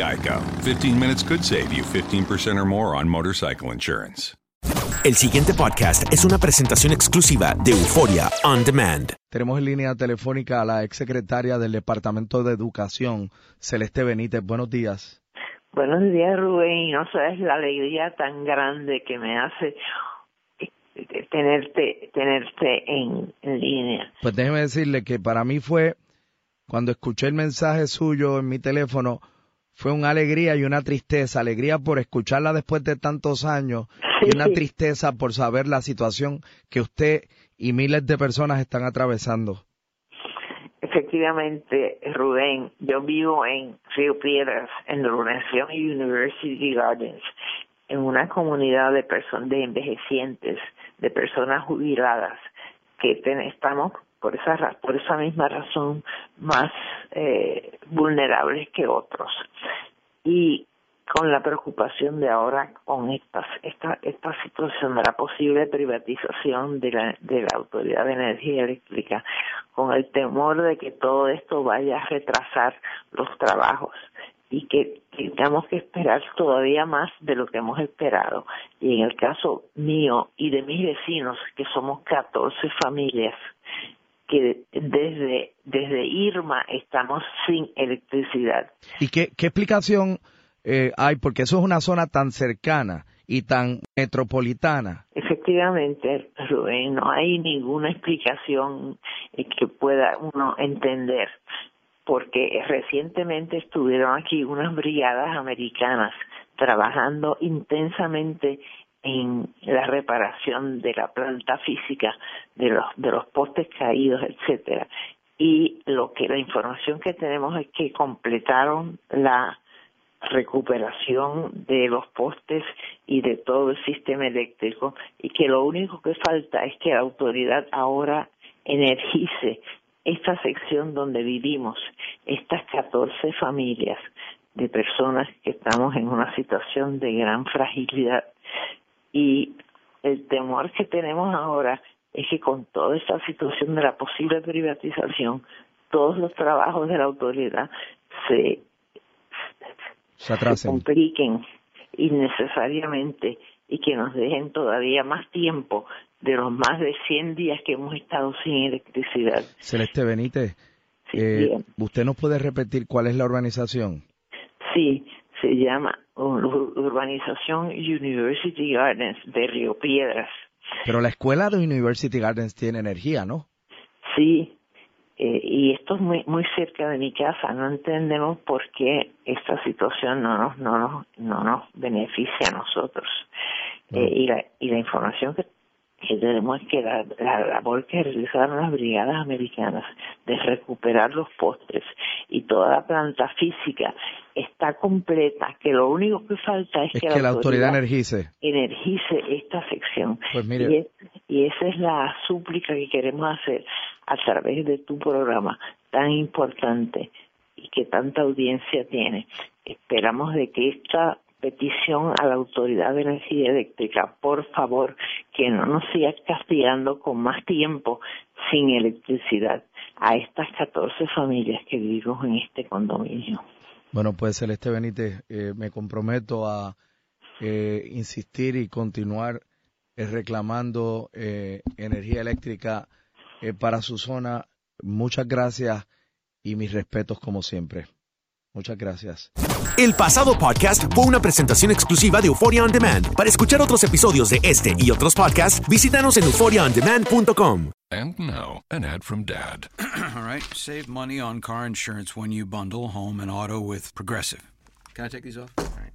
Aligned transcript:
Geico. 0.00 0.40
15 0.64 0.98
minutes 0.98 1.22
could 1.22 1.44
save 1.44 1.72
you 1.72 1.84
15% 1.84 2.56
or 2.56 2.64
more 2.64 2.96
on 2.96 3.08
motorcycle 3.08 3.72
insurance. 3.72 4.34
El 5.02 5.14
siguiente 5.14 5.54
podcast 5.54 6.12
es 6.12 6.26
una 6.26 6.36
presentación 6.36 6.92
exclusiva 6.92 7.54
de 7.64 7.70
Euforia 7.70 8.28
On 8.44 8.62
Demand. 8.64 9.14
Tenemos 9.30 9.58
en 9.58 9.64
línea 9.64 9.94
telefónica 9.94 10.60
a 10.60 10.64
la 10.66 10.84
exsecretaria 10.84 11.56
del 11.56 11.72
Departamento 11.72 12.42
de 12.42 12.52
Educación, 12.52 13.30
Celeste 13.58 14.04
Benítez. 14.04 14.42
Buenos 14.42 14.68
días. 14.68 15.22
Buenos 15.72 16.02
días, 16.12 16.38
Rubén. 16.38 16.90
No 16.90 17.06
sabes 17.10 17.38
la 17.38 17.54
alegría 17.54 18.14
tan 18.14 18.44
grande 18.44 19.02
que 19.06 19.18
me 19.18 19.38
hace 19.38 19.74
eh, 20.58 21.26
tenerte 21.30 22.10
tenerte 22.12 22.84
en, 22.86 23.32
en 23.40 23.58
línea. 23.60 24.12
Pues 24.20 24.36
déjeme 24.36 24.60
decirle 24.60 25.02
que 25.02 25.18
para 25.18 25.44
mí 25.44 25.60
fue, 25.60 25.94
cuando 26.68 26.90
escuché 26.90 27.26
el 27.26 27.34
mensaje 27.34 27.86
suyo 27.86 28.38
en 28.38 28.48
mi 28.48 28.58
teléfono, 28.58 29.20
fue 29.74 29.92
una 29.92 30.10
alegría 30.10 30.56
y 30.56 30.64
una 30.64 30.82
tristeza. 30.82 31.40
Alegría 31.40 31.78
por 31.78 31.98
escucharla 31.98 32.52
después 32.52 32.84
de 32.84 32.96
tantos 32.96 33.44
años 33.44 33.86
y 34.22 34.34
una 34.34 34.46
tristeza 34.54 35.12
por 35.12 35.32
saber 35.32 35.66
la 35.66 35.80
situación 35.82 36.40
que 36.68 36.80
usted 36.80 37.22
y 37.56 37.72
miles 37.72 38.06
de 38.06 38.18
personas 38.18 38.60
están 38.60 38.84
atravesando. 38.84 39.64
Efectivamente, 40.82 41.98
Rubén, 42.14 42.72
yo 42.78 43.02
vivo 43.02 43.44
en 43.46 43.76
Río 43.96 44.18
Piedras, 44.18 44.68
en 44.86 45.04
urbanización 45.04 45.68
University 45.70 46.74
Gardens, 46.74 47.22
en 47.88 47.98
una 47.98 48.28
comunidad 48.28 48.92
de 48.92 49.02
personas, 49.02 49.48
de 49.50 49.62
envejecientes, 49.64 50.58
de 50.98 51.10
personas 51.10 51.64
jubiladas, 51.64 52.38
que 52.98 53.16
ten- 53.16 53.40
estamos 53.42 53.92
por 54.20 54.34
esa 54.36 54.76
por 54.80 54.96
esa 54.96 55.16
misma 55.16 55.48
razón 55.48 56.04
más 56.38 56.70
eh, 57.10 57.78
vulnerables 57.86 58.68
que 58.70 58.86
otros 58.86 59.30
y 60.24 60.66
con 61.12 61.32
la 61.32 61.42
preocupación 61.42 62.20
de 62.20 62.28
ahora 62.28 62.72
con 62.84 63.10
esta 63.10 63.44
esta 63.62 63.98
esta 64.02 64.42
situación 64.42 64.94
de 64.94 65.02
la 65.02 65.12
posible 65.12 65.66
privatización 65.66 66.80
de 66.80 66.92
la 66.92 67.16
de 67.20 67.42
la 67.42 67.56
autoridad 67.56 68.04
de 68.04 68.12
energía 68.12 68.64
eléctrica 68.64 69.24
con 69.72 69.92
el 69.92 70.10
temor 70.10 70.62
de 70.62 70.76
que 70.76 70.90
todo 70.90 71.28
esto 71.28 71.64
vaya 71.64 71.98
a 71.98 72.06
retrasar 72.06 72.74
los 73.12 73.28
trabajos 73.38 73.94
y 74.50 74.66
que 74.66 75.00
tengamos 75.16 75.66
que 75.68 75.76
esperar 75.76 76.22
todavía 76.36 76.84
más 76.84 77.10
de 77.20 77.36
lo 77.36 77.46
que 77.46 77.58
hemos 77.58 77.78
esperado. 77.78 78.46
Y 78.80 78.96
en 78.96 79.06
el 79.06 79.14
caso 79.14 79.62
mío 79.76 80.30
y 80.36 80.50
de 80.50 80.62
mis 80.62 80.84
vecinos, 80.84 81.38
que 81.56 81.64
somos 81.72 82.00
14 82.02 82.56
familias, 82.82 83.34
que 84.30 84.64
desde, 84.72 85.52
desde 85.64 86.06
Irma 86.06 86.62
estamos 86.68 87.22
sin 87.46 87.68
electricidad. 87.76 88.70
¿Y 89.00 89.08
qué, 89.08 89.30
qué 89.36 89.46
explicación 89.46 90.18
eh, 90.64 90.92
hay? 90.96 91.16
Porque 91.16 91.42
eso 91.42 91.58
es 91.58 91.64
una 91.64 91.80
zona 91.80 92.06
tan 92.06 92.30
cercana 92.30 93.04
y 93.26 93.42
tan 93.42 93.80
metropolitana. 93.96 95.06
Efectivamente, 95.14 96.30
Rubén, 96.48 96.94
no 96.94 97.10
hay 97.10 97.38
ninguna 97.38 97.90
explicación 97.90 98.98
eh, 99.32 99.44
que 99.44 99.68
pueda 99.68 100.18
uno 100.18 100.54
entender, 100.58 101.28
porque 102.04 102.60
recientemente 102.66 103.58
estuvieron 103.58 104.20
aquí 104.20 104.42
unas 104.42 104.74
brigadas 104.74 105.36
americanas 105.36 106.12
trabajando 106.56 107.38
intensamente 107.40 108.58
en 109.02 109.48
la 109.62 109.86
reparación 109.86 110.80
de 110.80 110.92
la 110.94 111.08
planta 111.08 111.58
física 111.58 112.14
de 112.54 112.68
los 112.68 112.84
de 112.96 113.10
los 113.10 113.26
postes 113.26 113.68
caídos, 113.78 114.22
etcétera. 114.22 114.86
Y 115.38 115.80
lo 115.86 116.12
que 116.12 116.28
la 116.28 116.36
información 116.36 117.00
que 117.00 117.14
tenemos 117.14 117.58
es 117.58 117.68
que 117.68 117.92
completaron 117.92 118.98
la 119.08 119.58
recuperación 120.20 121.64
de 121.66 121.88
los 121.88 122.06
postes 122.08 122.62
y 123.06 123.22
de 123.22 123.36
todo 123.36 123.70
el 123.70 123.84
sistema 123.84 124.26
eléctrico 124.26 124.94
y 125.18 125.30
que 125.30 125.48
lo 125.48 125.64
único 125.64 126.02
que 126.02 126.14
falta 126.14 126.64
es 126.64 126.76
que 126.78 126.90
la 126.90 127.00
autoridad 127.00 127.66
ahora 127.72 128.28
energice 128.64 129.62
esta 130.04 130.40
sección 130.42 130.94
donde 130.94 131.22
vivimos, 131.22 131.78
estas 132.26 132.64
14 132.66 133.32
familias 133.34 133.98
de 134.54 134.68
personas 134.68 135.28
que 135.42 135.50
estamos 135.50 135.94
en 135.96 136.08
una 136.08 136.34
situación 136.34 136.98
de 136.98 137.12
gran 137.14 137.44
fragilidad 137.46 138.24
y 139.12 139.56
el 140.02 140.26
temor 140.28 140.70
que 140.72 140.84
tenemos 140.84 141.34
ahora 141.34 141.80
es 142.12 142.26
que 142.28 142.40
con 142.40 142.64
toda 142.66 142.96
esta 142.96 143.24
situación 143.26 143.74
de 143.74 143.82
la 143.82 143.96
posible 143.96 144.40
privatización, 144.40 145.42
todos 145.90 146.18
los 146.18 146.34
trabajos 146.34 146.88
de 146.88 146.98
la 146.98 147.04
autoridad 147.04 147.70
se 148.28 148.60
Se 150.16 150.36
se 150.56 150.68
compliquen 150.68 151.44
innecesariamente 151.96 153.38
y 153.68 153.78
que 153.78 153.94
nos 153.94 154.14
dejen 154.14 154.50
todavía 154.52 155.04
más 155.04 155.28
tiempo 155.30 155.86
de 156.20 156.34
los 156.34 156.52
más 156.52 156.78
de 156.80 156.94
100 157.06 157.34
días 157.34 157.60
que 157.64 157.72
hemos 157.72 157.94
estado 157.94 158.34
sin 158.44 158.64
electricidad. 158.64 159.42
Celeste 159.58 160.04
Benítez, 160.04 160.56
eh, 161.12 161.50
¿usted 161.78 162.04
nos 162.04 162.16
puede 162.16 162.38
repetir 162.38 162.86
cuál 162.86 163.06
es 163.06 163.16
la 163.16 163.24
urbanización? 163.24 164.02
Sí, 164.74 165.04
se 165.40 165.54
llama 165.56 165.98
Urbanización 166.14 167.68
University 167.68 168.72
Gardens 168.72 169.18
de 169.26 169.46
Río 169.46 169.74
Piedras. 169.78 170.28
Pero 170.84 171.00
la 171.00 171.08
escuela 171.08 171.48
de 171.48 171.58
University 171.58 172.20
Gardens 172.20 172.54
tiene 172.54 172.78
energía, 172.78 173.24
¿no? 173.24 173.46
Sí, 174.16 174.56
eh, 175.16 175.40
y 175.42 175.72
esto 175.72 175.96
es 175.96 176.00
muy, 176.00 176.24
muy 176.26 176.44
cerca 176.56 176.88
de 176.88 176.98
mi 176.98 177.12
casa. 177.12 177.52
No 177.52 177.68
entendemos 177.68 178.38
por 178.38 178.62
qué 178.76 179.12
esta 179.24 179.62
situación 179.64 180.22
no 180.22 180.38
nos, 180.38 180.58
no 180.58 180.78
nos, 180.78 181.06
no 181.18 181.44
nos 181.44 181.64
beneficia 181.74 182.48
a 182.48 182.58
nosotros. 182.58 183.08
Eh, 183.92 184.08
y, 184.14 184.26
la, 184.26 184.44
y 184.60 184.70
la 184.70 184.78
información 184.78 185.34
que 185.34 185.46
que 186.00 186.16
tenemos 186.16 186.60
que 186.70 186.80
la, 186.80 187.04
la 187.18 187.46
labor 187.46 187.86
que 187.86 188.02
realizaron 188.02 188.56
las 188.56 188.72
brigadas 188.72 189.16
americanas 189.16 189.84
de 190.26 190.36
recuperar 190.36 191.14
los 191.14 191.28
postres 191.38 191.84
y 192.28 192.42
toda 192.42 192.70
la 192.70 192.86
planta 192.86 193.28
física 193.38 193.94
está 194.60 194.74
completa, 194.74 195.56
que 195.58 195.72
lo 195.72 195.88
único 195.88 196.26
que 196.26 196.36
falta 196.36 196.84
es, 196.84 196.92
que, 197.00 197.08
la, 197.08 197.30
autoridad, 197.30 197.70
energice. 197.70 198.28
energice 198.42 199.22
esta 199.28 199.66
sección. 199.70 200.18
Pues 200.32 200.46
y, 200.46 200.86
y 201.28 201.46
esa 201.46 201.66
es 201.66 201.78
la 201.78 202.14
súplica 202.26 202.74
que 202.74 202.88
queremos 202.90 203.38
hacer 203.38 203.64
a 204.06 204.16
través 204.16 204.66
de 204.66 204.78
tu 204.78 204.98
programa 204.98 205.58
tan 205.88 206.10
importante 206.10 207.10
y 207.56 207.68
que 207.68 207.86
tanta 207.86 208.20
audiencia 208.20 208.86
tiene. 208.90 209.26
Esperamos 209.64 210.34
de 210.34 210.50
que 210.50 210.68
esta 210.68 211.16
petición 211.40 212.12
a 212.20 212.26
la 212.26 212.34
Autoridad 212.34 212.94
de 212.94 213.00
Energía 213.00 213.50
Eléctrica, 213.52 214.14
por 214.20 214.44
favor, 214.50 214.94
que 215.32 215.48
no 215.48 215.64
nos 215.64 215.84
siga 215.90 216.12
castigando 216.26 216.98
con 216.98 217.16
más 217.16 217.42
tiempo 217.46 218.00
sin 218.50 218.68
electricidad 218.70 219.64
a 219.96 220.16
estas 220.16 220.48
14 220.58 221.06
familias 221.14 221.62
que 221.66 221.78
vivimos 221.78 222.22
en 222.26 222.36
este 222.36 222.64
condominio. 222.66 223.40
Bueno, 223.92 224.12
pues 224.16 224.38
Celeste 224.38 224.70
Benítez, 224.70 225.24
eh, 225.28 225.52
me 225.56 225.70
comprometo 225.70 226.46
a 226.46 226.76
eh, 227.40 227.88
insistir 227.90 228.54
y 228.54 228.68
continuar 228.68 229.44
eh, 229.96 230.06
reclamando 230.06 231.10
energía 231.12 232.20
eléctrica 232.20 232.88
para 233.58 233.82
su 233.82 233.98
zona. 233.98 234.46
Muchas 234.82 235.26
gracias 235.26 235.86
y 236.42 236.54
mis 236.54 236.72
respetos 236.72 237.18
como 237.18 237.42
siempre. 237.42 237.88
Muchas 238.52 238.76
gracias. 238.76 239.30
El 239.78 239.94
pasado 239.94 240.36
podcast 240.38 240.92
fue 240.92 241.04
una 241.04 241.20
presentación 241.22 241.70
exclusiva 241.70 242.20
de 242.20 242.26
Euphoria 242.26 242.64
On 242.64 242.72
Demand. 242.72 243.14
Para 243.14 243.28
escuchar 243.28 243.60
otros 243.60 243.84
episodios 243.84 244.30
de 244.30 244.40
este 244.42 244.74
y 244.78 244.90
otros 244.90 245.14
podcasts, 245.14 245.66
visítanos 245.68 246.16
en 246.16 246.24
euphoriaondemand.com. 246.24 247.70
And 247.92 248.18
now, 248.18 248.62
an 248.70 248.84
ad 248.84 249.02
from 249.02 249.24
Dad. 249.24 249.68
All 250.16 250.22
right, 250.22 250.42
save 250.54 250.88
money 250.88 251.20
on 251.20 251.40
car 251.40 251.66
insurance 251.66 252.16
when 252.16 252.30
you 252.32 252.44
bundle 252.44 252.88
home 252.88 253.20
and 253.20 253.30
auto 253.30 253.60
with 253.60 253.94
Progressive. 253.94 254.42
Can 254.94 255.04
I 255.04 255.08
take 255.08 255.22
these 255.24 255.38
off? 255.38 255.52
All 255.58 255.64
right. 255.76 255.92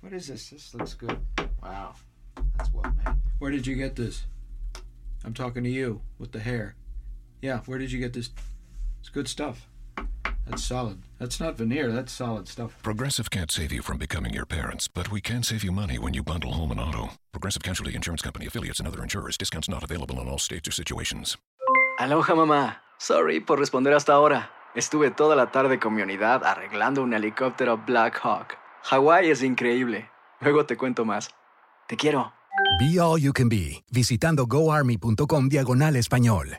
What 0.00 0.12
is 0.12 0.26
this? 0.26 0.50
This 0.50 0.74
looks 0.74 0.94
good. 0.94 1.18
Wow, 1.62 1.94
that's 2.56 2.70
well 2.72 2.92
made. 2.96 3.14
Where 3.38 3.50
did 3.50 3.66
you 3.66 3.76
get 3.76 3.96
this? 3.96 4.26
I'm 5.24 5.34
talking 5.34 5.62
to 5.64 5.70
you 5.70 6.00
with 6.18 6.32
the 6.32 6.40
hair. 6.40 6.74
Yeah, 7.42 7.60
where 7.66 7.78
did 7.78 7.92
you 7.92 8.00
get 8.00 8.12
this? 8.14 8.30
It's 9.00 9.10
good 9.10 9.28
stuff. 9.28 9.68
That's 10.50 10.64
solid. 10.64 10.98
That's 11.18 11.38
not 11.38 11.56
veneer. 11.56 11.92
That's 11.92 12.12
solid 12.12 12.48
stuff. 12.48 12.76
Progressive 12.82 13.30
can't 13.30 13.50
save 13.50 13.72
you 13.72 13.82
from 13.82 13.98
becoming 13.98 14.34
your 14.34 14.46
parents, 14.46 14.88
but 14.88 15.10
we 15.12 15.20
can 15.20 15.42
save 15.42 15.62
you 15.62 15.70
money 15.70 15.98
when 15.98 16.12
you 16.12 16.24
bundle 16.24 16.52
home 16.52 16.72
and 16.72 16.80
auto. 16.80 17.10
Progressive 17.32 17.62
Casualty 17.62 17.94
Insurance 17.94 18.22
Company 18.22 18.46
affiliates 18.46 18.80
and 18.80 18.88
other 18.88 19.02
insurers. 19.02 19.36
Discounts 19.38 19.68
not 19.68 19.84
available 19.84 20.20
in 20.20 20.28
all 20.28 20.38
states 20.38 20.68
or 20.68 20.72
situations. 20.72 21.36
Aloha, 22.00 22.34
mamá. 22.34 22.76
Sorry 22.98 23.40
por 23.40 23.58
responder 23.58 23.94
hasta 23.94 24.12
ahora. 24.12 24.50
Estuve 24.74 25.10
toda 25.10 25.36
la 25.36 25.50
tarde 25.52 25.78
con 25.78 25.94
mi 25.94 26.02
unidad 26.02 26.44
arreglando 26.44 27.02
un 27.02 27.14
helicóptero 27.14 27.76
Black 27.86 28.18
Hawk. 28.24 28.56
Hawái 28.82 29.30
es 29.30 29.42
increíble. 29.42 30.10
Luego 30.40 30.66
te 30.66 30.76
cuento 30.76 31.04
más. 31.04 31.30
Te 31.86 31.96
quiero. 31.96 32.32
Be 32.78 32.98
All 32.98 33.20
You 33.20 33.32
Can 33.32 33.48
Be, 33.48 33.84
visitando 33.90 34.46
goarmy.com 34.46 35.48
diagonal 35.48 35.96
español. 35.96 36.58